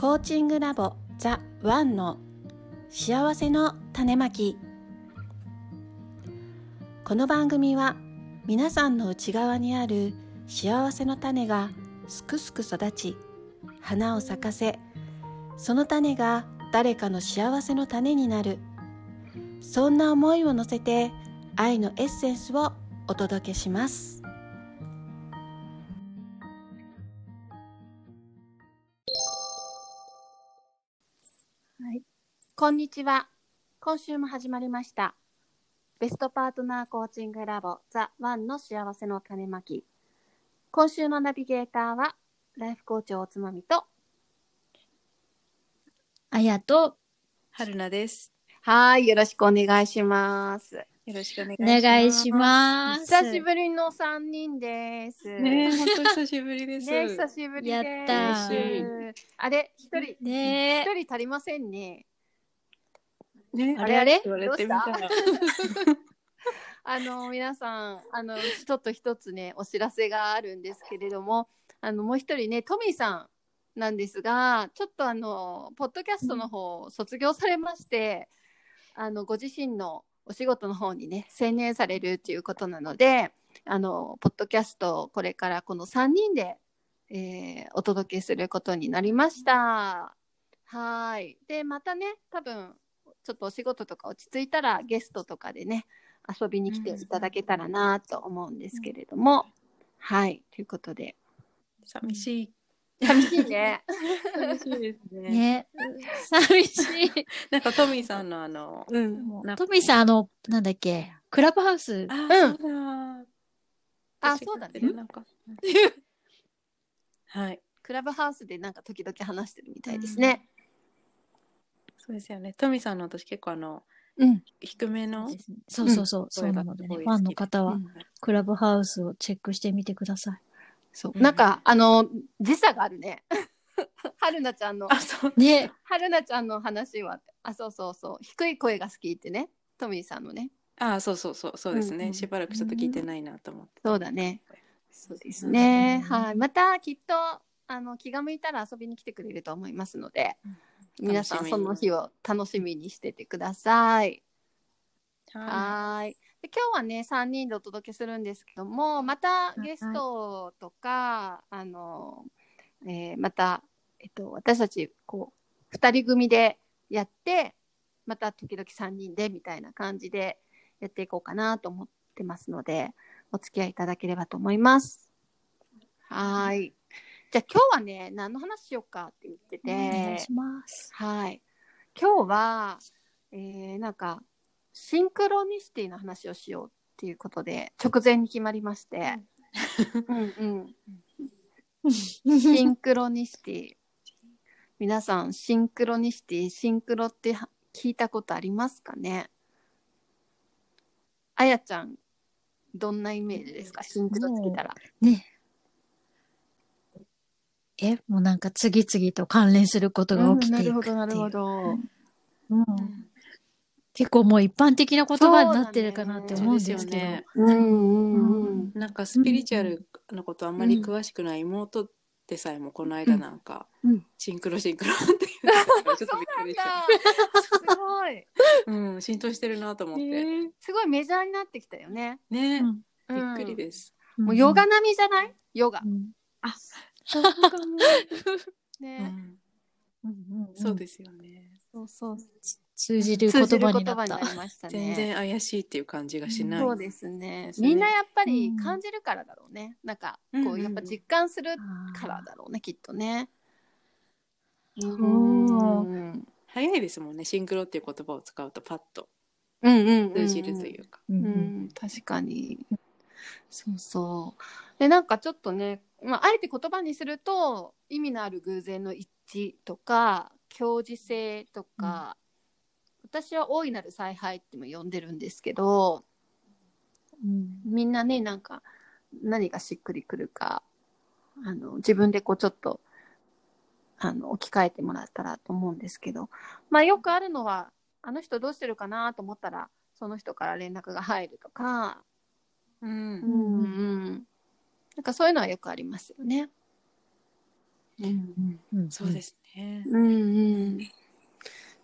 [0.00, 2.18] コーチングラボザ・ワンの
[2.88, 4.56] 幸せの種まき。
[7.04, 7.96] この番組は
[8.46, 10.14] 皆さんの内側にある
[10.46, 11.70] 幸せの種が
[12.06, 13.16] すくすく育ち
[13.80, 14.78] 花を咲かせ
[15.56, 18.60] その種が誰かの幸せの種になる。
[19.60, 21.10] そんな思いを乗せて
[21.56, 22.72] 愛のエッセンスを
[23.08, 24.22] お届けします。
[32.60, 33.28] こんにちは。
[33.78, 35.14] 今週も始まりました。
[36.00, 39.84] ベストパートナーコーチングラボザ・ワンの幸せの種まき。
[40.72, 42.16] 今週のナビゲーターは
[42.56, 43.84] ライフコーチおつまみと
[46.30, 46.96] あやと
[47.52, 48.32] 春菜です。
[48.62, 50.74] はいよろしくお願いします。
[50.74, 50.84] よ
[51.14, 51.82] ろしくお願いしおます。
[51.82, 53.00] 願いします。
[53.02, 55.28] 久しぶりの三人です。
[55.28, 56.90] ねえ、本当久しぶりです。
[56.90, 57.70] ね久しぶりです。
[57.70, 59.12] やったー。
[59.36, 62.04] あれ一人ね一人足りませんね
[63.52, 63.98] ねあれ？
[63.98, 64.20] あれ？
[64.24, 65.08] 言われてみたら。
[66.84, 71.46] あの皆さんあのちょっと一つねお知らせがあるんですけれども
[71.82, 73.28] あのもう一人ねトミーさ
[73.76, 78.28] んなんですがちょっとあのポッドキャストの方を卒業されまして、
[78.94, 83.32] あのご自身のお仕事の方にね専念されるっていうことなので
[83.64, 86.56] あのポッドキャストをこれからこの3人で、
[87.10, 90.14] えーお届けすることになりました。
[90.64, 92.74] はいでまたね多分
[93.28, 95.84] ちょっとお仕事とか落ち着いたらゲストとかでね
[96.40, 99.44] 遊びに来ていただけたらなと思うんですけれども、
[99.98, 101.14] はいということで
[101.84, 102.52] 寂しい。
[103.06, 103.84] 寂しいね
[104.34, 105.20] 寂しいですえ。
[105.20, 105.30] ね。
[105.30, 105.68] ね
[106.30, 107.26] 寂しい。
[107.50, 108.86] なんかトミーさんのあの。
[108.88, 112.06] うんトミーさん、あの、なんだっけ、クラブハウス。
[112.10, 113.20] あ、うんそうだ。
[114.20, 115.22] あ私そうだねなんか。
[117.26, 117.60] はい。
[117.82, 120.48] クラブハウスでなんか時々話してるみたいですね。
[122.08, 122.54] そうですよね。
[122.54, 123.82] トミーさんの私結構あの
[124.16, 125.28] うん、低めの
[125.68, 127.86] そうそうそう、そうなのでね、ファンの方はうん
[128.20, 130.34] クラブハウスをチェックしてみてください。
[130.34, 130.38] うん
[130.90, 132.08] そうなんかあの
[132.40, 133.22] 時差があるね。
[134.18, 135.32] 春菜ちゃんのあ、そう。
[135.36, 141.96] ね、春菜ちゃんの話はあそうそうそう低い声が好きってねトミーさんのねあ、そうそうそうそうですね。
[141.96, 143.82] うんうんしばらくちょっと聞いてないなと思って。
[143.84, 144.40] そうだね。
[144.90, 146.00] そうですね。
[146.02, 146.34] うんはい。
[146.34, 147.14] またきっと
[147.68, 150.36] あの気が向いたら遊びに来てくれると思いますので、
[151.00, 154.22] 皆さんその日を楽しみにしててください。
[155.32, 156.16] はい。
[156.40, 162.24] で今日はね3人でお届けするんですけども、またゲストとか、あの、
[162.86, 163.62] えーまた
[163.98, 165.32] えっと私たちこ
[165.72, 166.58] う2人組で
[166.88, 167.54] やって、
[168.06, 170.38] また時々3人でみたいな感じで
[170.80, 172.90] やっていこうかなと思ってますので、
[173.32, 175.10] お付き合いいただければと思います。
[176.08, 176.77] はーい。
[177.30, 180.90] じゃあ今日はね何の話しようかって言ってて、お願いします。
[180.94, 181.42] はい。
[182.00, 182.78] 今日は、
[183.32, 184.22] えー、なんか、
[184.72, 189.18] シンクロニシティの話をしようっていうことで、直前に決まりまして。
[190.06, 190.74] うん
[191.84, 191.92] うん。
[191.92, 193.76] シンクロニシティ。
[194.78, 199.28] 皆さん、シンクロニシティ、シンクロっては聞いたことありますかね？
[201.34, 201.96] あやちゃん、
[202.74, 203.82] どんなイメージですか？
[203.82, 204.74] シンクロって聞いたら。
[205.00, 205.26] ね。
[207.80, 210.96] え、もうなんか次々と関連することが起きていくっていう。
[210.96, 211.78] なるほど。
[212.50, 212.64] うん
[213.94, 216.80] 結構もう一般的な言葉になってるかなって思うんですけど。
[216.82, 218.72] そうですよねうんうんうん。
[218.74, 221.90] なんかスピリチュアルのことあんまり詳しくない妹
[222.28, 226.62] でさえもこの間なんか、うんシンクロシンクロって言ってたからちょっとびっくりした。
[227.42, 228.24] すごい。
[228.68, 230.52] うん、浸透してるなと思って。
[230.60, 232.20] すごいメジャーになってきたよね。
[232.30, 232.82] ね、うん
[233.36, 233.94] びっくりです。
[234.16, 235.34] もうヨガ並みじゃない？
[235.54, 235.82] ヨガう。
[237.10, 237.76] んそうかも。
[238.80, 238.98] うね。
[238.98, 239.38] ん、
[240.04, 240.10] うん
[240.48, 241.50] うんそうですよね。
[241.72, 242.18] そうそう。
[242.74, 244.94] 通じる言葉になったましたね。
[244.94, 246.60] 全然怪しいっていう感じがしない。
[246.60, 249.76] そうですねみんなやっぱうんり感じるからだろうね。
[249.82, 251.56] なんかこうやっぱ実感する
[251.98, 253.28] からだろうね、きっとね。
[254.76, 257.24] う早いですもんね。
[257.24, 259.08] シンクロっていう言葉を使うとパッと
[259.62, 260.12] うんうん。
[260.12, 261.00] 通じるというか。
[261.08, 262.58] うんううんん、確かに。
[263.50, 264.78] そうそう。
[264.78, 272.16] で、なんかちょっとね、まあ、あえて言葉にすると、意味のある偶然の一致とか、共時性とか、
[273.04, 276.04] 私は大いなる采配っても呼んでるんですけど、
[277.24, 277.60] うん。
[277.64, 278.62] みんなね、なんか、
[279.22, 280.62] 何がしっくりくるか、
[281.44, 282.80] あの、自分でこうちょっと、
[283.98, 286.30] あの、置き換えてもらったらと思うんですけど、
[286.70, 287.72] まあよくあるのは、
[288.02, 292.04] あの人どうしてるかなと思ったら、その人から連絡が入るとか、
[292.80, 294.24] うんうんうん。
[294.98, 296.50] なんかそういうのはよくありますよね。
[298.00, 299.84] うんうんそうですね。
[299.86, 300.10] うんう
[300.80, 300.90] ん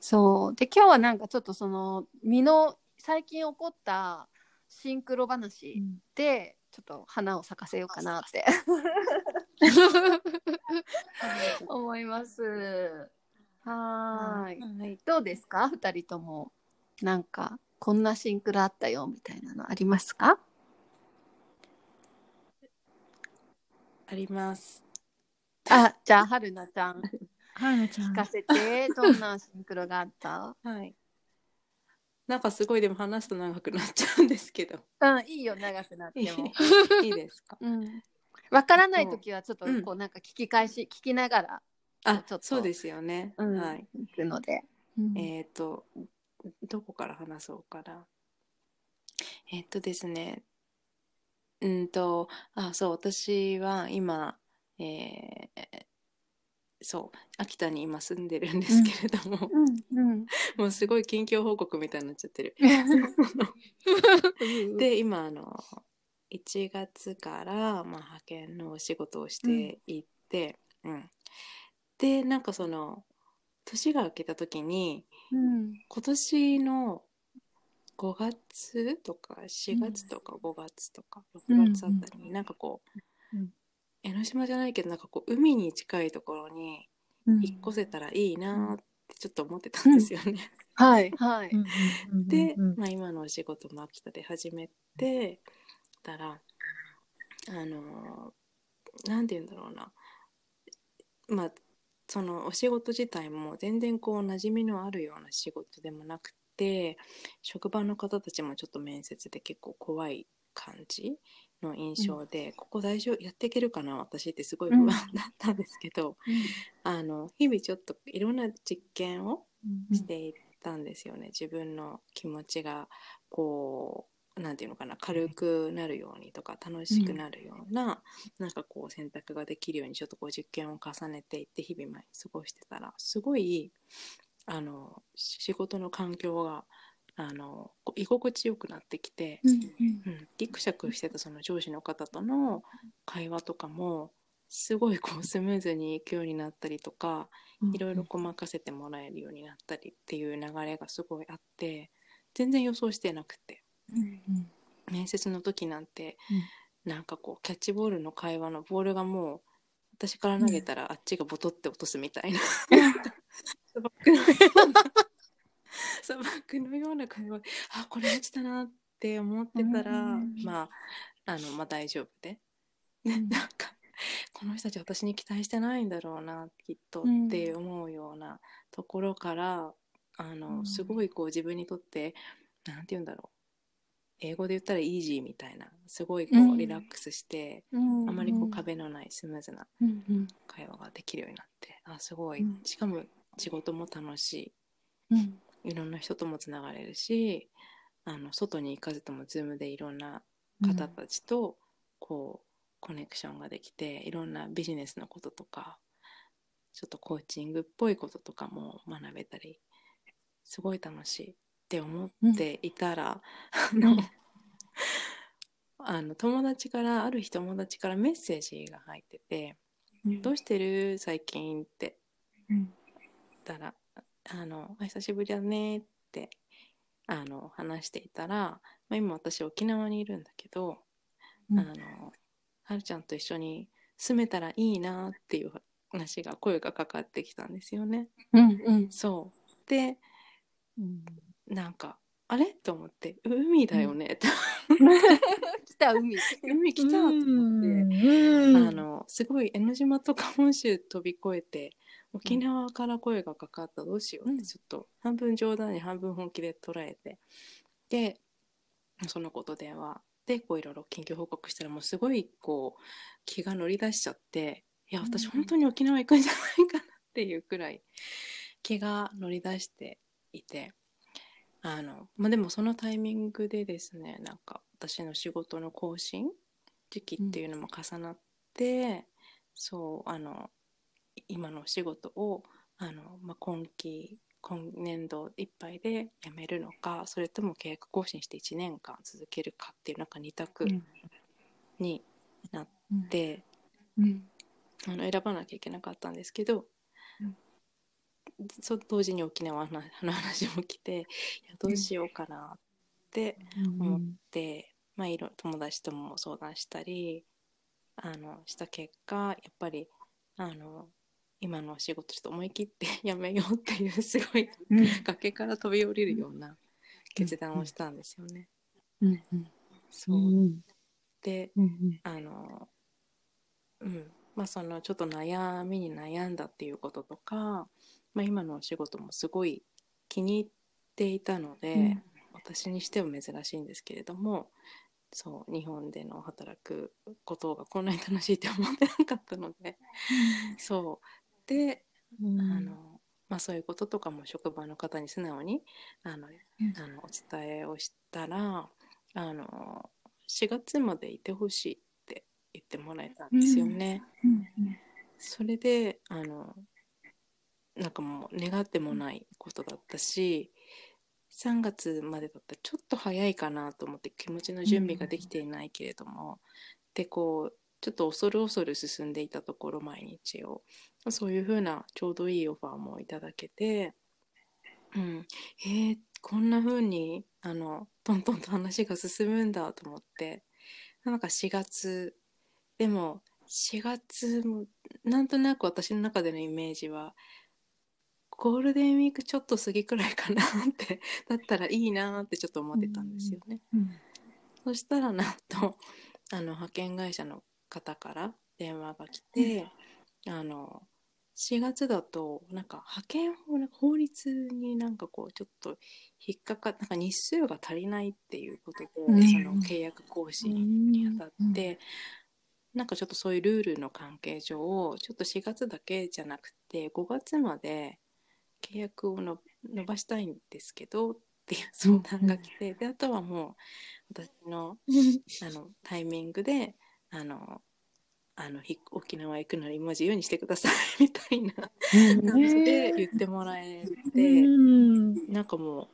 [0.01, 4.29] そうで今日はなんかちょっとその身の最近起こった
[4.69, 5.81] シンクロ話
[6.17, 8.45] でちょっと花を咲かせようかなって
[11.69, 12.43] 思います。
[13.63, 14.81] はーい。
[14.81, 14.99] はい。
[15.07, 15.69] どうですか？
[15.69, 16.51] 二人とも
[17.01, 20.41] なんかこんなシンクロあったよみたいなのありますか？
[24.07, 24.85] あります。
[25.71, 27.03] あじゃあ春菜ちゃん
[27.55, 30.55] はるちゃん聞かせてどんなシンクロがあった？
[30.63, 30.95] はい。
[32.27, 34.79] なんかすごいでも話すと長くなっちゃうんですけど。
[35.01, 36.53] うんいいよ長くなっても。
[37.03, 37.57] いいですか？
[37.61, 38.03] うん
[38.51, 41.63] わからない時はちょっとうんこうなんか聞き返し、聞きながら
[42.05, 43.35] あちょっ、とそうですよね。
[43.39, 43.87] うんはい。
[43.95, 44.63] 行くので。
[45.17, 45.87] えっ、と、
[46.69, 48.05] どこから話そうかな。
[49.51, 50.43] えっ、とですね。
[51.65, 54.39] うんと、あ、そう、私は今、
[54.79, 55.85] えー
[56.85, 59.65] そう、秋田に今住んでるんですけれども、うん
[59.99, 60.27] うん。
[60.57, 62.55] もうすごい近況報告みたいになっちゃってる。
[64.79, 65.59] で今あの
[66.29, 71.11] 1月から、まあ、派遣のお仕事をしていって、うん。
[71.97, 73.05] でなんかその
[73.65, 75.73] 年が明けた時にうん。
[75.89, 77.03] 今年の
[77.97, 82.83] 5月とか4月とか5月とか6月あたりになんかこ
[83.33, 83.51] う、うん。
[84.03, 86.89] 江ノ島じゃないけどなんかこう海に近いところに
[87.27, 87.45] うん。
[87.45, 90.51] 引っ越せたらいいなってちょっと思ってたんですよね。
[90.75, 91.51] はい はい。
[92.27, 95.41] で、うんまあ、今のお仕事も秋田で始めて
[96.03, 96.41] たら
[97.49, 98.35] あの
[99.07, 99.93] なんて言うんだろうな。
[101.29, 101.53] まあ
[102.07, 106.97] そのお仕事自体も全然こう馴染みのあるような仕事でもなくて
[107.43, 111.17] 職場の方たちもちょっと面接で結構怖い感じ
[111.63, 116.17] の印象で、ここ大丈夫やっていけるかな私ってすごい不安だったんですけど、
[116.83, 119.43] あの日々ちょっといろんな実験を
[119.93, 122.89] していったんですよね、自分の気持ちが
[123.31, 124.07] こ
[124.37, 128.03] うなんていうのかな軽くなるようにとか楽しくなるような、
[128.39, 133.73] なんかこう選択ができるようにちょっとこう実験を重ねていって日々毎日過ごしてたらすごい
[134.47, 136.65] あの仕事の環境が
[137.17, 139.61] あの居心地よくなってきて、うん、
[140.37, 142.63] ギクシャクしてたその上司の方との
[143.07, 144.11] 会話とかも
[144.49, 147.29] すごいこうスムーズにいくようになったりとか、
[147.73, 151.91] いろいろこう任せてもらえるようになったりっていう流れがすごいあって
[152.35, 153.63] 全然予想してなくて。
[154.91, 156.17] 面接の時なんて、
[156.85, 159.41] なんかこうキャッチボールの会話のボールがもう
[159.97, 162.41] 私から投げたらあっちがボトって落とすみたいな
[166.03, 167.41] 砂漠のようなのような会話。
[167.71, 170.35] あこれ落ちたなって思ってたら、うん。
[170.45, 170.69] ま
[171.25, 172.39] ああのまあ大丈夫で、
[173.05, 173.29] ねうん。
[173.29, 173.75] なんか
[174.33, 177.27] この人たち私に期待してないんだろうなきっとうん。
[177.27, 178.41] って思うような
[178.71, 179.75] ところから、
[180.17, 180.67] あのうん。
[180.67, 182.15] すごいこう自分にとって
[182.67, 183.35] なんて言うんだろう。
[184.21, 186.57] 英語で言ったらイージーみたいなすごいこううん。
[186.57, 190.05] リラックスして、ああまりこう壁のないスムーズなうん。
[190.09, 190.29] うん。
[190.47, 192.61] 会話ができるようになってあすごい、うん。
[192.65, 193.03] しかも
[193.39, 194.53] 仕事も楽し
[195.11, 195.19] うん。
[195.19, 197.49] いいろんな人ともつながれるし
[198.05, 200.23] あの外に行かずとも Zoom でいろんな
[200.63, 201.57] 方たちと
[201.99, 202.47] こう
[202.81, 205.79] コネクションができていろんなビジネスのこととか
[206.75, 209.59] ちょっとコーチングっぽいこととかも学べたり
[210.45, 211.35] すごい楽しいっ
[211.69, 213.97] て思っていたら、あの
[215.79, 219.57] あの友達からある日友達からメッセージが入ってて
[220.21, 220.99] 「どうしてる？
[220.99, 221.97] 最近」って。
[222.51, 222.75] うん
[223.45, 223.75] たら
[224.31, 226.31] 「あのあ久しぶりだね」って
[227.07, 228.61] あの話していたら、ま
[228.91, 230.79] あ、今私沖縄にいるんだけど、
[231.51, 231.59] うん。
[231.59, 232.13] あの
[232.65, 235.53] はるちゃんと一緒に住めたらいいなっていう
[235.91, 238.09] 話が声がかかってきたんですよね。
[238.33, 238.91] うんうん。
[238.91, 239.71] そう。
[239.71, 239.99] で
[240.79, 241.05] うん。
[241.47, 242.47] なんかあれ？
[242.47, 244.27] と思って海だよねって、
[245.67, 246.17] 来た海。
[246.43, 247.29] 海来たと思って。
[247.29, 248.57] うん。
[248.57, 251.77] あのすごい江ノ島とか本州飛び越えて
[252.15, 257.19] 沖縄から声がかかったどうしようってちょっと半分冗談に半分本気で捉えて。
[257.91, 258.21] で
[259.09, 260.01] そのこと電話。
[260.27, 262.83] でこういろいろ緊急報告したらもうすごいこう
[263.27, 267.83] 気が乗り出しちゃっていや私うん本当に沖縄行くんじゃないかなっていうくらい
[268.63, 269.99] 気が乗り出して
[270.33, 270.73] いて。
[271.67, 276.31] あの、まあ、でもそのタイミングでですねなんか私の仕事の更新
[276.91, 278.19] 時期っていうのも重なっ
[278.53, 279.07] て、
[279.55, 280.51] そうあの
[281.29, 282.43] 今のお仕事を
[282.79, 290.67] あの、まあ、今期今年度いっぱいで辞めるのかそれとも契約更新して1年間続けるかっていうなんか2択
[291.79, 292.05] に
[292.53, 292.69] なっ
[293.09, 293.43] て、
[293.99, 294.25] うん。
[294.87, 296.67] あの選ばなきゃいけなかったんですけど、
[297.21, 297.37] うん。
[298.61, 301.07] そ同時に沖縄の話の 話も来ていや
[301.59, 302.59] どうしようかなっ
[303.11, 304.01] て思っ
[304.31, 307.25] て、まあ、いろ友達とも相談したり
[307.97, 309.89] あのした結果やっぱり
[310.37, 310.89] あの
[311.45, 314.87] 今のお仕事ちょっと思い切って やめようっていうすごいうん。
[315.05, 316.57] 崖から飛び降りるような
[317.15, 318.49] 決断をしたんですよね。
[319.03, 319.47] うんうん。
[319.91, 320.17] そう。
[320.17, 320.65] うん。
[321.21, 322.69] でうんあの
[323.81, 324.11] うん。
[324.35, 327.69] まあそのちょっと悩みに悩んだっていうこととか、
[328.15, 329.63] まあ、今のお仕事もすごい
[330.09, 330.53] 気に入っ
[330.97, 332.03] ていたので、うん。
[332.33, 334.51] 私にしては珍しいんですけれども
[335.15, 336.93] そう日本での働く
[337.25, 339.79] ことがこんなに楽しいって思ってなかったので
[340.59, 341.07] そう。
[341.07, 341.24] で
[342.23, 342.41] うん。
[342.41, 342.73] あの
[343.29, 345.63] まあ、そういうこととかも職場の方に素直に
[346.03, 346.75] あの、うん。
[346.77, 348.69] あのお伝えをしたら
[349.15, 349.91] あの
[350.29, 354.03] 4月までいてほしいって言ってもらえたんですよね。
[354.25, 354.49] うん。
[355.19, 356.55] それであの
[357.77, 360.53] なんかもう願ってもないことだったし
[361.31, 366.39] 3月までだったらちょっと早いかなと思って気持ちの準備ができていないけれども、
[366.95, 370.63] でこうちょっと恐る恐る進んでいたところ毎日を。
[371.11, 373.93] そういうふうなちょうどいいオファーもいただけて、
[374.97, 375.27] うん、
[375.67, 380.43] えーこんな風にあのトントンと話が進むんだと思って。
[381.05, 382.17] なんか4月。
[382.79, 384.65] でも4月も
[385.05, 387.15] なんとなく私の中でのイメージは
[388.31, 393.61] ゴールデンウィークちょっと過ぎくらいかなって だったらいいなってちょっと思ってたんですよね。
[393.75, 393.91] うん。
[394.65, 395.77] そしたらなんと
[396.33, 397.45] あの派遣会社の
[397.75, 399.67] 方から電話が来て、
[400.29, 400.83] あの
[401.37, 405.77] 4月だとなんか派遣法法律になんかこうちょっと
[406.25, 409.29] 引っかかなんか日数が足りないっていうことで、うん。
[409.29, 411.79] その契約更新にあたって、
[412.73, 414.57] なんかちょっとそういうルールの関係上
[414.99, 417.99] ちょっと4月だけじゃなくて5月まで
[418.63, 421.17] 契約をの伸ばしたいんですけどっ
[421.47, 423.57] ていう相談が来て、であとはも
[424.11, 424.77] う私の
[425.43, 426.75] あのタイミングで
[427.15, 427.61] あの
[428.37, 431.53] あのひ沖縄行くなら今自由にしてくださいみたいな。
[431.53, 435.33] 感じで言ってもらえて、うん。
[435.33, 435.89] なんかもう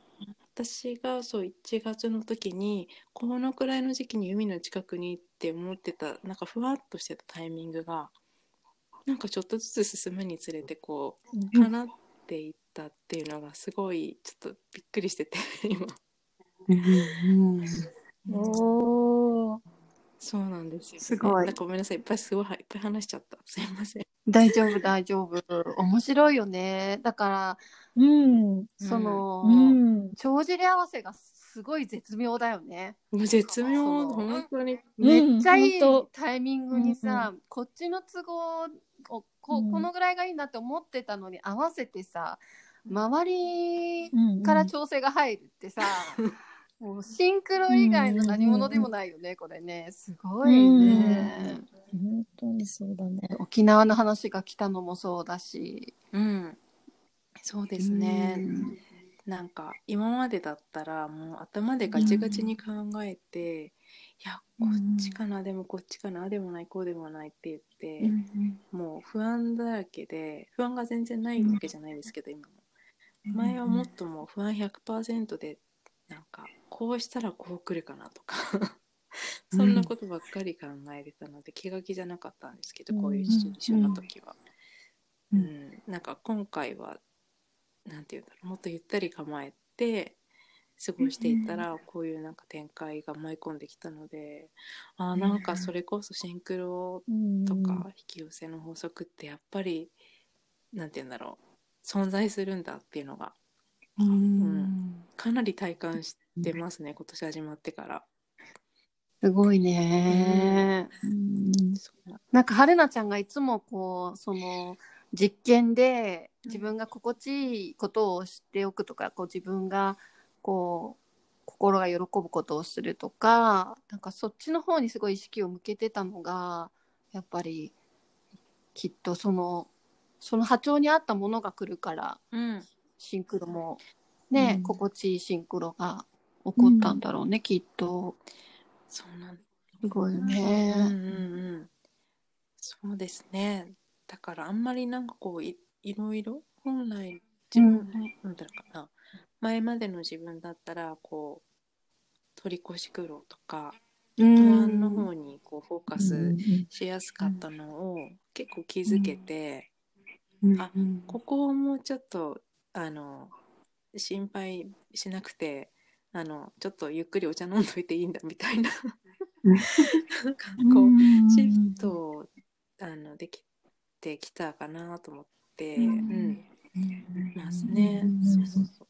[0.55, 8.09] 私がそう1月の時にこのくらいの時期に海の近くにって思ってたなんかふわっとしてたタイミングが
[9.05, 11.87] なんかちょっとずつ進むにつれてこう叶っ
[12.27, 15.85] ていったっていうのがすごいちょっとびっくりしてて今。
[16.67, 17.65] うん。
[18.31, 19.70] おー
[20.23, 21.45] そうなんですよ、ね、すごい。
[21.47, 21.97] なんかごめんなさい。
[21.97, 23.39] いっぱいすごいいっぱい話しちゃった。
[23.43, 24.03] すいません。
[24.27, 25.41] 大丈夫大丈夫。
[25.77, 26.99] 面白いよね。
[27.01, 27.57] だから
[27.95, 28.65] うん。
[28.77, 30.13] その、うん。
[30.13, 32.97] 帳尻合わせがすごい絶妙だよね。
[33.11, 34.09] もう絶妙。
[34.09, 34.77] 本当に。
[34.99, 35.05] うん。
[35.07, 38.65] めっちゃいいタイミングにさ、こっちの都合
[39.09, 39.71] をこ,、うん。
[39.71, 42.37] このぐらいがいいなって思ってたのに合わせてさ
[42.87, 44.43] 周りうん。
[44.43, 45.81] から調整が入るってさ、
[46.81, 49.89] もうシンクロ以外の何者でもないよね、これね。
[49.91, 51.59] すごいね、
[51.91, 53.21] 本当にそうだね。
[53.37, 55.93] 沖縄の話が来たのもそうだし。
[56.11, 56.57] うん。
[57.43, 58.77] そうですね、うん。
[59.27, 62.71] なんか今までだったらもう頭でガチガチに考
[63.03, 63.71] えて、い
[64.25, 68.11] やこっちかな、でもこっちかなでもないこうでもないって言って、
[68.71, 72.45] もう不安だらけで不安が全然ないわけじゃないですけど、今も。
[73.35, 75.59] 前はもっともう不安100%で
[76.11, 78.35] なんかこうしたらこう来るかなとか。
[79.53, 84.33] そんなことばっかり考えてたので気が気じゃなかったんですけど、こういうシチュエーションの時は、
[85.33, 85.41] ううん。
[85.41, 85.83] ん。
[85.85, 86.97] なんか今回は
[87.85, 88.45] なんていうんだろう。
[88.47, 90.15] もっとゆったり構えて
[90.85, 94.49] 過ごしていたら、こういうなんか展開が舞い込んできたので
[94.95, 97.03] あーなんかそれこそシンクロ
[97.45, 99.91] とか引き寄せの法則ってやっぱり
[100.73, 101.45] なんて言うんだろう。
[101.85, 103.33] 存在するんだっていうのが。
[103.99, 104.90] うん
[105.21, 108.03] かなり体感してますね、今年始まってから。
[109.21, 111.51] すごいね、うん。
[112.31, 114.77] なんか春菜ちゃんがいつもこうその
[115.13, 119.95] 実験で自分が心地いいことを知っておくとかこう自分が
[120.41, 126.71] こう心が喜ぶことをするとかなんかそっちの方にすごい意識を向けてたのが
[127.11, 127.71] やっぱり
[128.73, 129.67] きっとその
[130.19, 132.63] その波長に合ったものが来るからうん。
[132.97, 133.77] シンクロも
[134.31, 134.63] ね、うん。
[134.63, 136.05] 心地いいシンクロが
[136.43, 138.15] 起こったんだろうね、きっと。
[138.89, 139.37] そうなん
[139.81, 140.73] すごいようんね。
[140.77, 141.69] うんうん。
[142.57, 143.73] そうですね。
[144.07, 147.21] だからあんまりなんかこういいろいろ本来
[147.53, 148.89] 自分、うんなんだろうかな。
[149.39, 153.73] 前までの自分だったらこう取り越し苦労とか
[154.17, 156.35] う不安んの方にこうフォーカス
[156.69, 159.71] しやすかったのを結構気づけて、
[160.59, 162.41] あうんここをもうちょっと
[162.73, 163.29] あの
[163.95, 165.69] 心配しなくて
[166.13, 168.69] あのちょっとゆっくりお茶飲んどいていいんだみたいな
[169.43, 169.55] うん
[170.25, 172.29] なんかこうシフト
[172.79, 173.43] あのでき
[174.01, 176.45] てきたかなと思って、ううん
[176.79, 178.03] んますね。
[178.23, 178.87] そうそうそう。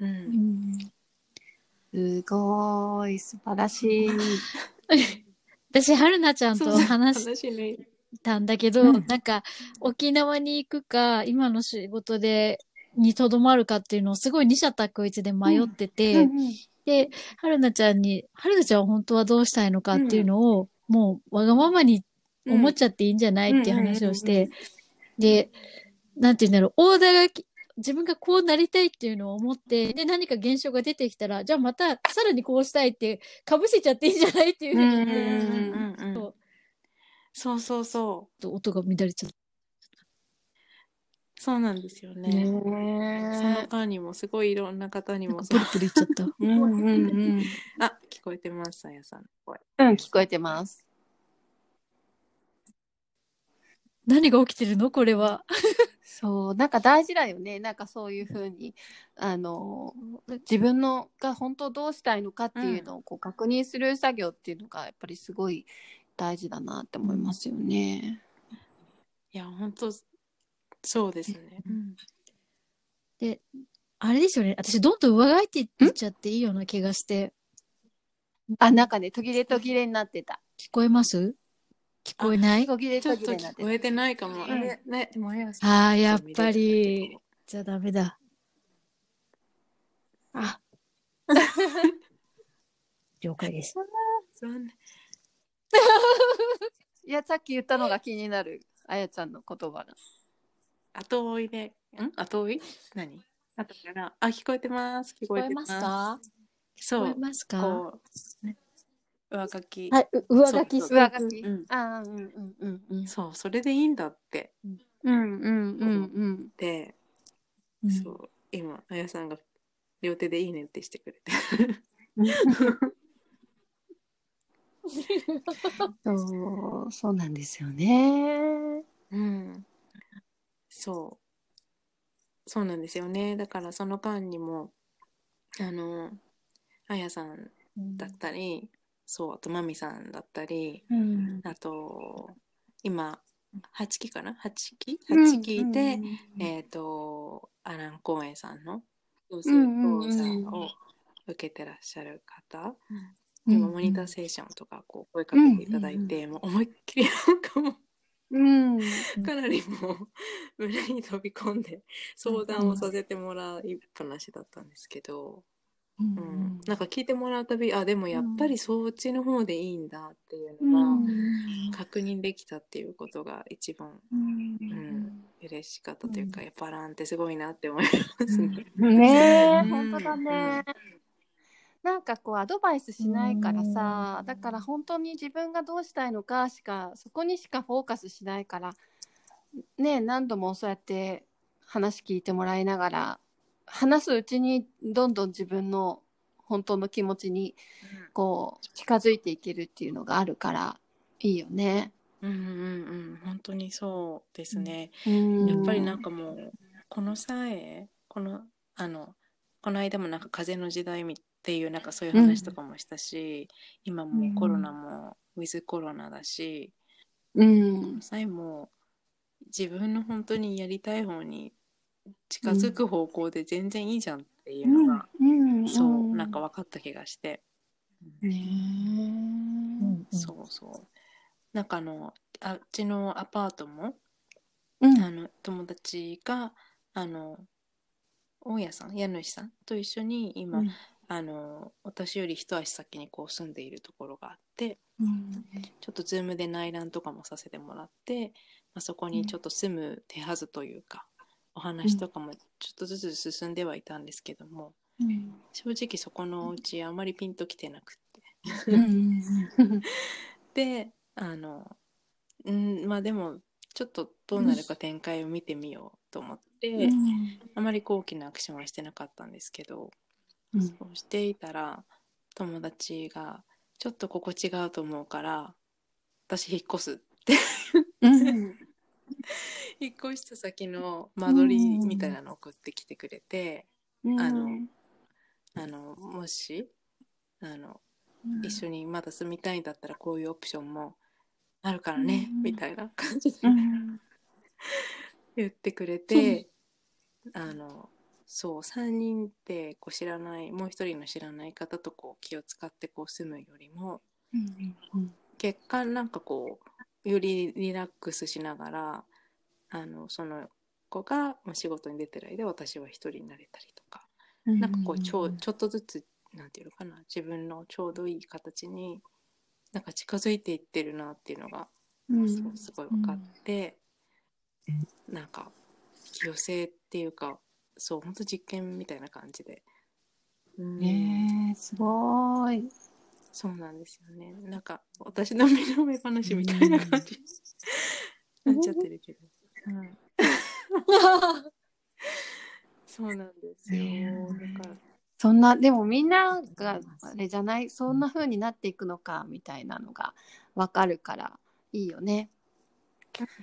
[0.00, 0.78] うん、
[1.92, 4.08] すごい素晴らしい。
[5.70, 7.88] 私、春菜ちゃんと話し。
[8.22, 9.42] たんだけど、うんなんか、
[9.80, 12.58] 沖縄に行くか、今の仕事で、
[12.98, 16.28] にとどまるかっていうのをすごい二者択一で迷ってて、
[16.84, 22.02] で、春菜ちゃんに、春菜ちゃんは本当はどうしたいのかっていうのを、もうわがままに
[22.46, 24.50] 思っちゃっていいんじゃないっていう話をして、
[25.18, 25.50] で、
[26.16, 36.34] なんて言うんだろう、オーダーがき自分がこうなりたいっていうのを思って、で、何か現象が出てきたら、じゃあまたさらにこうしたいって、かぶせちゃっていいんじゃないっていうふうにそう。
[37.32, 38.48] そうそうそう。
[38.48, 39.37] 音が乱れちゃった。
[41.40, 42.46] そうなんですよね。
[42.46, 46.24] その間にもすごいいろんな方にもプリプリいっちゃった。
[46.38, 46.92] うんうんう
[47.36, 47.42] ん。
[47.78, 49.60] あ聞こえてますさやさんの声。
[49.78, 50.84] うん、聞こえてます。
[54.04, 54.90] 何が起きてるの？
[54.90, 55.44] これは。
[56.02, 57.60] そう、なんか大事だよね。
[57.60, 58.74] なんかそういうふうに、
[59.14, 59.94] あの、
[60.40, 65.66] 自分のが本当どうしたいのかっていうのをこう確認する作業っていうのがやっぱりすごい
[66.16, 68.20] 大事だなって思いますよね。
[69.30, 69.92] いや本当
[70.90, 71.38] そうですね。
[71.66, 71.94] うん
[73.18, 73.42] で、
[73.98, 74.54] あれですよね。
[74.56, 77.34] 私、どんどん上書いていっちゃっていいような気がして。
[78.58, 80.40] あ、なんかね、途切れ途切れになってた。
[80.56, 81.34] 聞こえます？
[82.04, 82.64] 聞こえない？
[82.64, 84.46] 途切れちょっと途切れになって聞こえてないかも。
[84.46, 87.18] んあれねもやさんああ、やっぱり。
[87.46, 88.18] じゃあダメだ。
[90.32, 90.60] あ。
[93.20, 93.74] 了解です。
[97.04, 99.86] いや、さっき言ったのが気になる、あやちゃんの言葉が。
[101.00, 102.12] 後追いで、ん？
[102.16, 102.62] 後追い？
[102.94, 103.24] 何？
[103.56, 105.14] 後から、あ、聞こえてます。
[105.20, 105.72] 聞こえてます。
[105.72, 106.20] か？
[106.76, 107.20] そう聞こえ。
[107.20, 107.60] ますか？
[107.60, 108.00] こ
[108.42, 108.56] う、ね、
[109.30, 109.90] 上書き。
[109.90, 111.40] はい、う上書き上書き。
[111.40, 113.06] うんあーうんうんうんうん。
[113.06, 114.52] そう、それでいいんだって。
[114.64, 116.48] うんうんうんうん。
[116.56, 116.94] で、
[117.84, 119.38] うんそう、今、あやさんが
[120.02, 121.30] 両手でいいねってしてくれて。
[126.02, 128.82] そう、そうなんですよね。
[129.12, 129.64] うん。
[130.78, 131.18] そ
[132.46, 132.48] う。
[132.48, 133.36] そうなんですよね。
[133.36, 134.70] だからその間にも、
[135.60, 136.10] あの、
[136.86, 138.70] あやさんだったり、
[139.04, 141.40] そう、あとまみさんだったり、うん。
[141.42, 142.30] あと、
[142.84, 143.18] 今、
[143.76, 145.98] 8期かな ?8 期うん ?8 期で、
[146.38, 148.82] えっ、と、アラン公園さんの
[149.30, 149.50] 養成
[149.82, 150.24] 講座
[150.56, 150.68] を
[151.26, 152.76] 受けてらっしゃる方、
[153.46, 157.76] 今、モニターセッションとかこう声かけていただいて、もう思いっきりなんかも
[158.30, 159.04] う、うん。
[159.22, 160.08] かなりもう
[160.58, 161.82] 胸に飛び込んで
[162.16, 165.44] 相談をさせてもらいっぱなしだったんですけど、
[165.98, 166.60] ううん。
[166.66, 170.68] なんか聞いてもらうたびあでもやっぱりそっちの方でいいんだっていううのん。
[170.68, 171.02] が
[171.70, 174.00] 確認できたっていうことが一番
[174.70, 175.24] うん。
[175.42, 177.84] 嬉しかったというか、やっぱランってすごいなって思い
[178.18, 178.50] ますね。
[178.76, 179.68] ねえ、うん。
[179.68, 180.64] 本当だね。
[181.82, 188.72] なんかこうアドバイスしないからさうんだから本当に自分がどうしたいのかしかそこにしかフォーカスしないから
[189.78, 191.24] ね何度もそうやって
[191.64, 193.20] 話聞いてもらいながら
[193.66, 196.02] 話すうちにどんどん自分の
[196.38, 197.54] 本当の気持ちに
[198.12, 200.80] こう近づいていけるっていうのがあるから
[201.20, 201.92] いいよね。
[202.22, 204.90] うんうんうん本当にそうですね。
[205.06, 206.52] うんやっぱりなんかもう
[206.88, 208.40] この際この
[208.76, 209.14] あの
[209.60, 211.04] この間もなんか風の時代
[211.48, 213.48] っていうなんかそういう話とかもしたし、
[213.82, 216.74] 今もうコロナもウィズコロナだし、
[217.34, 218.02] うん。
[218.02, 218.68] 際も
[219.46, 221.54] 自分の本当にやりたい方に
[222.28, 225.66] 近づく方向で全然いいじゃんっていうのが、うん。
[225.66, 227.40] そうなんか分かった気がして、
[228.20, 228.34] ね
[230.10, 230.86] そうそう。
[231.54, 233.94] なんかあのあっちのアパートも
[234.82, 235.02] うん。
[235.02, 236.52] あの友達が
[236.92, 237.38] あの
[238.42, 240.70] 大家さん家主さんと一緒に今、うん
[241.10, 245.32] あの私より一足先にこう住んでいるところがあってうん。
[245.80, 248.28] ちょっとズームで内覧とかもさせてもらって、
[248.74, 251.06] まあ、そこにちょっと住む手はずというか、
[251.54, 252.38] お話とかもちょ
[252.72, 255.34] っとずつ進んではいたんですけどもうん。
[255.52, 257.96] 正直そこのお家あまりピンときてなくっ
[258.66, 258.72] て。
[258.72, 259.22] うん。
[260.54, 261.70] であの
[262.44, 262.86] うん。
[262.86, 263.38] まあでも
[263.74, 266.90] ちょっとどうなるか展開を見てみようと思って、
[267.54, 269.30] あまりこう大きなアクションはしてなかったん。
[269.30, 269.90] ですけど、
[270.54, 270.62] うん。
[270.62, 271.84] そうしていたら
[272.34, 273.42] 友達が
[273.78, 275.54] ちょっとここ違うと思うから
[276.26, 277.34] 私引っ越すって。
[278.02, 278.68] うん
[279.80, 283.66] 引っ越した先の間取りみたいなのを送ってきてくれて、
[284.04, 284.46] あの
[285.54, 286.68] あのもし
[287.40, 287.80] あの
[288.42, 290.96] 一緒にまだ住みたいんだったらこういうオプションも
[291.62, 294.00] あるからね、うんみたいな感じでうん。
[295.36, 296.50] 言ってくれて、
[297.32, 297.90] あの
[298.30, 306.58] そう3人ってこう知らないもう一人の知らない方とこう気を使ってこう住むよりもうん結果なんかこ
[307.04, 309.04] うよりリラックスしながら
[309.70, 310.48] あのその
[310.88, 314.04] 子がまあ仕事に出てる間私は一人になれたりとか、
[314.46, 319.00] うんなんかこうちょちょっとずつなんていうのかな自分のちょうどいい形に
[319.72, 321.68] なんか近づいていってるなっていうのが
[322.10, 322.28] うん。
[322.56, 323.76] すごい分かって、
[325.08, 325.50] なんか
[326.22, 327.38] 寄せっていうか
[327.78, 329.62] そう本当実験みたいな感じで、
[330.58, 330.78] うん。
[330.78, 332.68] ねえすごい。
[333.32, 334.32] そうなんですよね。
[334.50, 337.20] なんか私の身の上話みたいな感じ。
[338.44, 339.18] に なっちゃってるけど、
[339.66, 339.98] うん、
[342.86, 344.68] そうなんですよ、か。
[344.68, 344.76] ら
[345.18, 347.70] そんなでもみんながあれじゃない？
[347.70, 350.14] そんな風になっていくのかみたいなのが
[350.54, 351.38] わかるから
[351.72, 352.30] いいよね。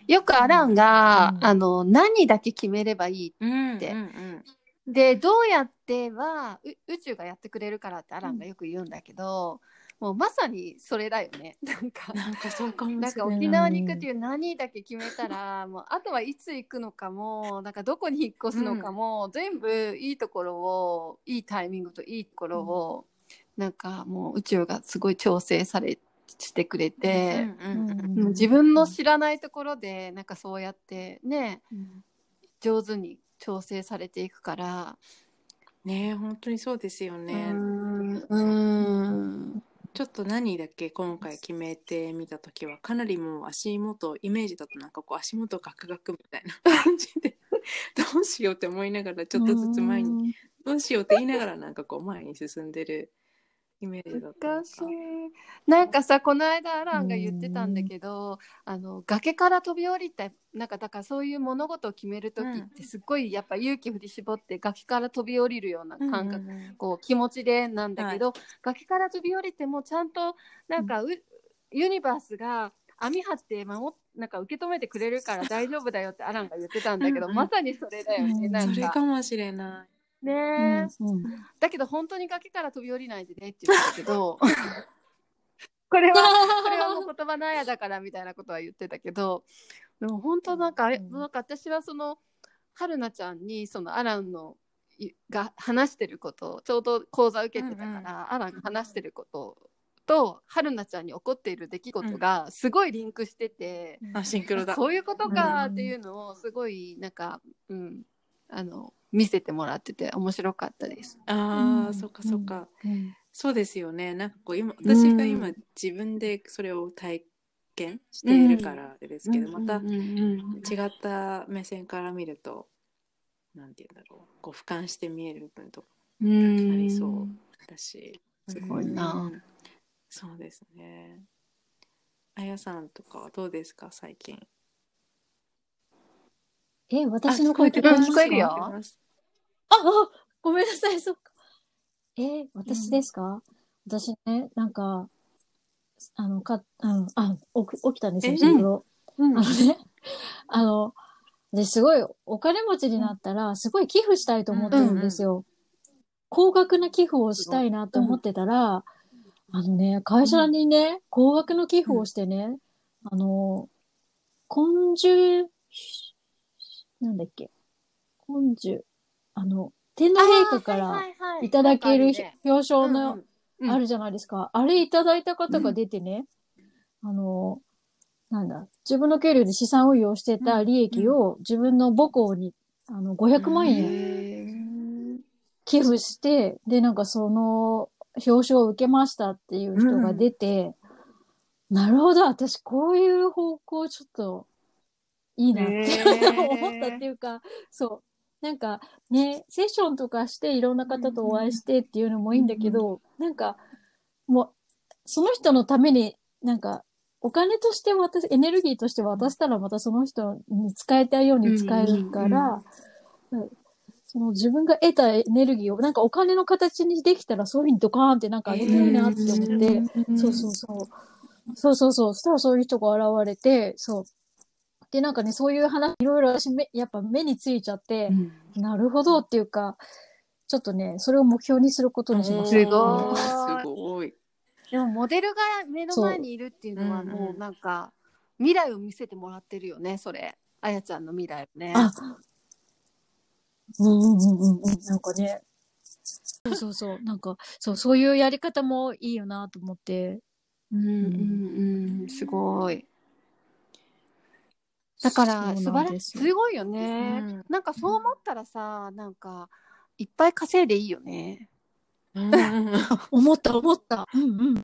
[0.07, 1.45] よくアランが、うん。
[1.45, 4.43] あの何だけ決めればいいうんでうんうん。
[4.88, 9.59] でどうやってはう宇宙がやってくれるからってアランがよく言うんだけど、
[9.99, 11.57] もうまさにそれだよね。
[11.63, 13.38] なんかなんかそうかもなんかしれない。
[13.38, 23.05] 沖縄に行くっていう何だけ決めたら、もうあとはいつ行くのかもなんかどこに引っ越すのかも、全部いいところをいいタイミングといいところを、
[23.57, 25.97] なんかもう宇宙がすごい調整され
[26.39, 27.47] してくれて、
[28.29, 31.61] 自分の知らないところでなんかそうやってね
[32.59, 34.97] 上手に調整されていくから、
[35.85, 38.25] ねえ本当にそうですよね、うん。
[38.27, 39.63] うん。
[39.93, 42.79] ちょっと何だっけ今回決めてみた時は。
[42.79, 46.53] かなりもう足元イメージだとなんかこう足元ガクガクみたいな。
[46.83, 47.38] 感じで。
[48.13, 50.35] どうしようって思いながらちょっとずつ前に。
[50.65, 53.11] どうしようって言いながらなんかこう前に進んでる
[53.81, 54.79] イメージだったの難しい。
[54.79, 54.85] か。
[55.67, 66.45] なんかさこの間アランが言ってたんだけどあの崖から飛び降りたなんかだからそういう物事を決める時ってすっごいやっぱ勇気振り絞って崖から飛び降りるような感覚、
[66.77, 70.35] こう気持ちでなんだけど、崖から飛び降りてもちゃんと
[70.67, 71.07] なんかう、
[71.71, 77.35] ユニバースが網張って守っなんか受け止めてくれるから大丈夫だよってアランが言ってたんだけどうんうん。
[77.35, 78.73] まさにそれだよね、うんなんか。
[78.73, 79.94] それかもしれない。
[80.25, 80.88] ね。
[80.89, 81.23] え、うん。
[81.59, 84.38] だけど本当に崖から飛び降りないでねって言ってたけど
[85.89, 86.15] これは
[86.63, 89.43] これはもう言葉のあやだからみたいなことは言ってたけど
[90.01, 91.09] でも本当なんかうん。
[91.09, 92.17] なんか私はその
[92.73, 94.57] 春菜ちゃんにそのアランの
[94.97, 98.07] いが話してることをちょうど講座受けてたから、うんうん。
[98.07, 99.57] アランが話してること
[100.05, 104.75] と春菜ちゃんに起こっている出来事がすごいリンクしてて、あシンクロだ。
[104.75, 108.01] こういうことかっていうのをすごいなんか、うん、
[108.49, 111.19] あの見せてもらってて面白かったです。
[111.25, 111.93] ああ、うん。
[111.93, 112.67] そっかそっか。
[112.84, 113.15] うん。
[113.34, 114.13] そうですよね。
[114.13, 115.51] なんかこう今私が今
[115.82, 117.23] 自分でそれを体
[117.75, 119.82] 験しているからですけど、また
[120.69, 122.67] 違った目線から見ると
[123.56, 124.41] なんて言うんだろう。
[124.41, 125.88] こう俯瞰して見える部分とか
[126.21, 126.71] うん。
[126.73, 127.30] ありそ
[127.67, 128.21] うだし。
[128.47, 129.13] すごいな。
[129.13, 129.41] うん。
[130.10, 131.23] そうですね。
[132.36, 134.39] あやさんとかはどうですか最近。
[136.89, 138.12] え、私の声あ聞こえます。
[138.12, 138.75] か聞こえるよ
[139.69, 139.82] あ、あ、
[140.41, 141.32] ごめんなさい、そっか。
[142.17, 143.41] えー私ですか、
[143.88, 145.10] 私ね、なんか、
[146.15, 148.38] あの、か、うん、あ、起き起きたんですよ、え？
[148.38, 148.86] 先ほど。
[149.17, 149.38] うん。
[149.38, 149.78] あのね、
[150.47, 150.93] あの、
[151.51, 155.43] ですごいお金持ちになったら、すごい寄付したいと思ってるんですよ。
[156.30, 158.84] 高額な寄付をしたいなって思ってたら、
[159.51, 162.58] あのね、会社にね、高額の寄付をしてね、
[163.06, 163.69] あの、
[164.47, 165.43] 昆虫、
[166.99, 167.49] なんだっけ、
[168.28, 168.84] 昆虫、
[169.36, 171.02] あの、天皇陛下から
[171.41, 172.12] いただける
[172.43, 173.26] 表彰の、うん
[173.67, 174.50] あるじゃないですか。
[174.52, 176.26] あれいただいた方が出てね、
[177.02, 177.62] あの、
[178.30, 182.54] なんだ、自分の給料で資産運用してた利益を自分の母校に、
[182.88, 185.19] あの、500万円円
[185.63, 190.76] 寄付して、で、なんかその表彰を受けましたっていう人が出て、
[191.69, 194.48] なるほど、私こういう方向ちょっと
[195.38, 196.04] いいなって、
[196.38, 198.04] 思ったっていうか、そう。
[198.41, 203.58] なんかね、セッションとかしていろんな方とお会いしてっていうのもいいんだけど、なんか
[204.28, 204.50] もう、
[205.06, 206.84] その人のためになんか
[207.21, 212.62] お金として渡す、エネルギーとして渡したらまたその人に使いたいように使えるから、
[213.32, 213.50] うん
[214.15, 219.84] その自分が得たエネルギーをなんかお金の形にできたらそういうふうにドカーンってなんかあげたいなって思って、
[220.15, 221.56] そうそうそう。
[221.56, 222.13] そうそうそう。
[222.13, 224.06] そしたらそういう人が現れて、そう。
[224.91, 228.10] で、なんかね、そういう話、いろいろ私め、やっぱ目についちゃって、
[228.56, 229.78] なるほどっていうか、
[230.48, 232.60] ちょっとね、それを目標にすることにしました。
[232.60, 234.13] すごいすごい。
[234.71, 237.93] でもモデルが目の前にいるっていうのはもうなんか
[238.39, 241.91] 未来を見せてもらってるよねそれあやちゃんの未来をねあ、
[243.80, 244.62] うんうんうんうんうん。
[244.86, 245.41] なんかね、
[245.84, 247.02] そうそうそう。
[247.02, 250.19] なんか、そう、そういうやり方もいいよなと思って。
[250.71, 252.86] うんうんうんすごい
[255.06, 256.18] だから素晴らしい。
[256.18, 257.46] すごいよね、うん。
[257.48, 259.50] なんかそう思ったらさなんか
[260.00, 261.48] いっぱい稼いでいいよね。
[262.15, 262.32] うん。
[263.12, 264.08] 思った思った。
[264.12, 264.63] うんうん。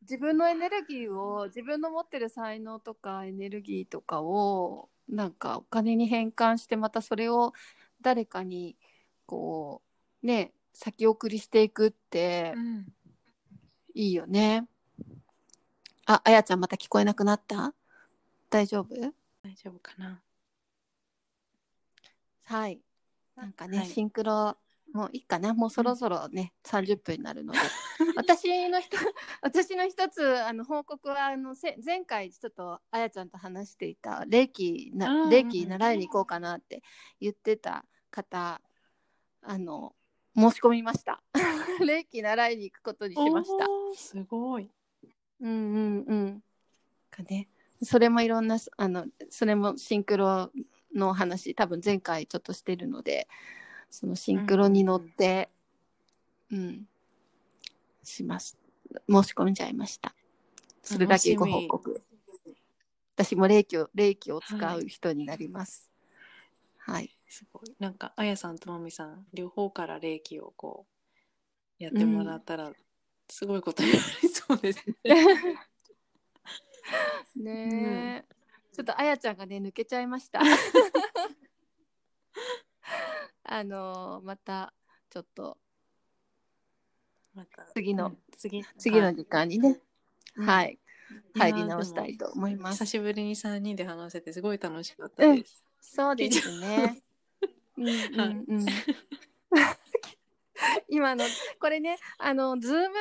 [0.00, 7.52] 自分のエネルギーを自分の持ってる才能とかエネルギーとかをなんかお金に変換してまたそれを
[8.00, 8.78] 誰かに
[9.26, 9.82] こ
[10.22, 12.54] うね先送りしていくって
[13.92, 14.66] いいよね。
[16.06, 17.74] あ、あやちゃんまた聞こえなくなった？
[18.48, 19.12] 大丈夫？
[19.42, 20.22] 大丈夫かな？
[22.44, 22.80] はい。
[23.36, 23.86] なんかね、はい。
[23.86, 24.56] シンクロ
[24.92, 25.54] もういいかな？
[25.54, 27.58] もうそろそろね、30分になるので。
[28.16, 28.88] 私の一
[29.42, 36.82] 私の一つあの報告はあのせ前回ちょっとあやちゃんと話していた霊気あなー霊気習いに行こうかなって
[37.20, 38.60] 言ってた方
[39.42, 39.94] あの
[40.34, 41.22] 申し込みました。
[41.84, 43.66] 霊気習いに行くことにしました。
[43.96, 44.70] すごい。
[45.40, 46.44] うんうんうん。
[47.10, 47.48] かね
[47.82, 50.50] それもいろんなあのそれもシンクロ
[50.94, 53.28] の話多分前回ちょっとしてるので
[53.90, 55.48] そのシンクロに乗って
[56.50, 56.86] うん、
[58.02, 58.56] します。
[59.08, 60.14] 申し込んじゃいました。
[60.82, 62.02] それだけご報告。
[63.14, 65.90] 私も霊気を霊気を使う人になります。
[66.78, 67.74] はい、すごい。
[67.78, 70.86] なんか、あやさんとまみさん、両方から霊気をこ
[71.80, 72.72] う、やってもらったら、
[73.28, 74.94] すごいことになりそうですね。
[77.36, 78.34] ねえ、
[78.72, 80.40] ちょっとあやちゃんがね抜けちゃいました。
[83.44, 84.74] あのまた
[85.10, 85.58] ちょっと
[87.74, 88.18] 次のうん。
[88.36, 88.64] 次。
[88.78, 89.80] 次の時間にね、
[90.36, 90.46] うん。
[90.46, 90.78] はい。
[91.34, 92.84] 入り直したいと思います。
[92.84, 95.64] 久しぶりに3人で話せてすごい楽しかったです。
[95.80, 97.02] そうですね。
[97.76, 98.66] うんうんうん
[100.88, 101.24] 今の
[101.60, 102.94] これねあのズーム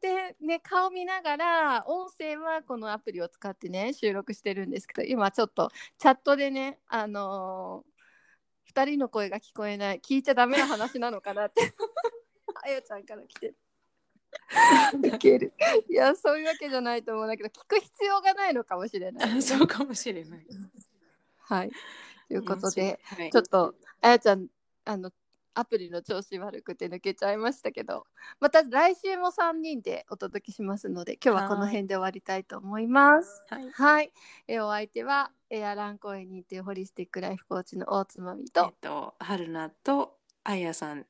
[0.00, 11.62] でね顔見ながら音声はこのアプリを使ってね収録してるんですけど今ちょっとチャットでねあのー、2人の声が聞こえない聞いちゃダメな話なのかなって。
[12.64, 13.56] あやちゃんから来てる。
[15.04, 15.52] いける。
[15.88, 19.38] いやそういうわけじゃないと思うんだけど聞く必要がないのかもしれない。
[19.38, 20.46] あそうかもしれない。
[21.40, 21.70] はい。
[22.28, 24.48] ということで、はい、ちょっとあやちゃん
[24.84, 25.10] あの
[25.58, 28.06] アプリの調子悪くて抜けちゃいましたけど
[28.38, 33.44] また来週も3人でお届けしますので今日はこの辺で終わりたいと思います。
[33.50, 34.12] はいはい、
[34.46, 41.06] えお相手はエアラン公園にてホリスティックライフコーチの大つまみえっとと、春菜とあやさん。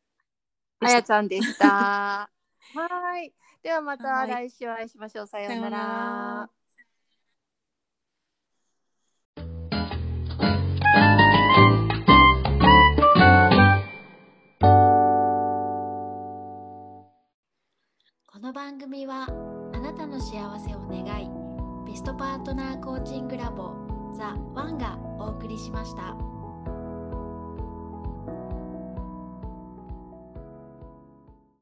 [0.81, 2.31] あやちゃんでした。
[2.75, 5.27] はい、ではまたはい来週お会いしましょう。
[5.27, 6.51] さようなら
[18.59, 19.29] 番組は
[19.73, 21.31] あなたの幸せを願い
[21.87, 23.73] ベストパートナーコーチングラボ
[24.13, 26.28] ザ・ワンがお送りしました。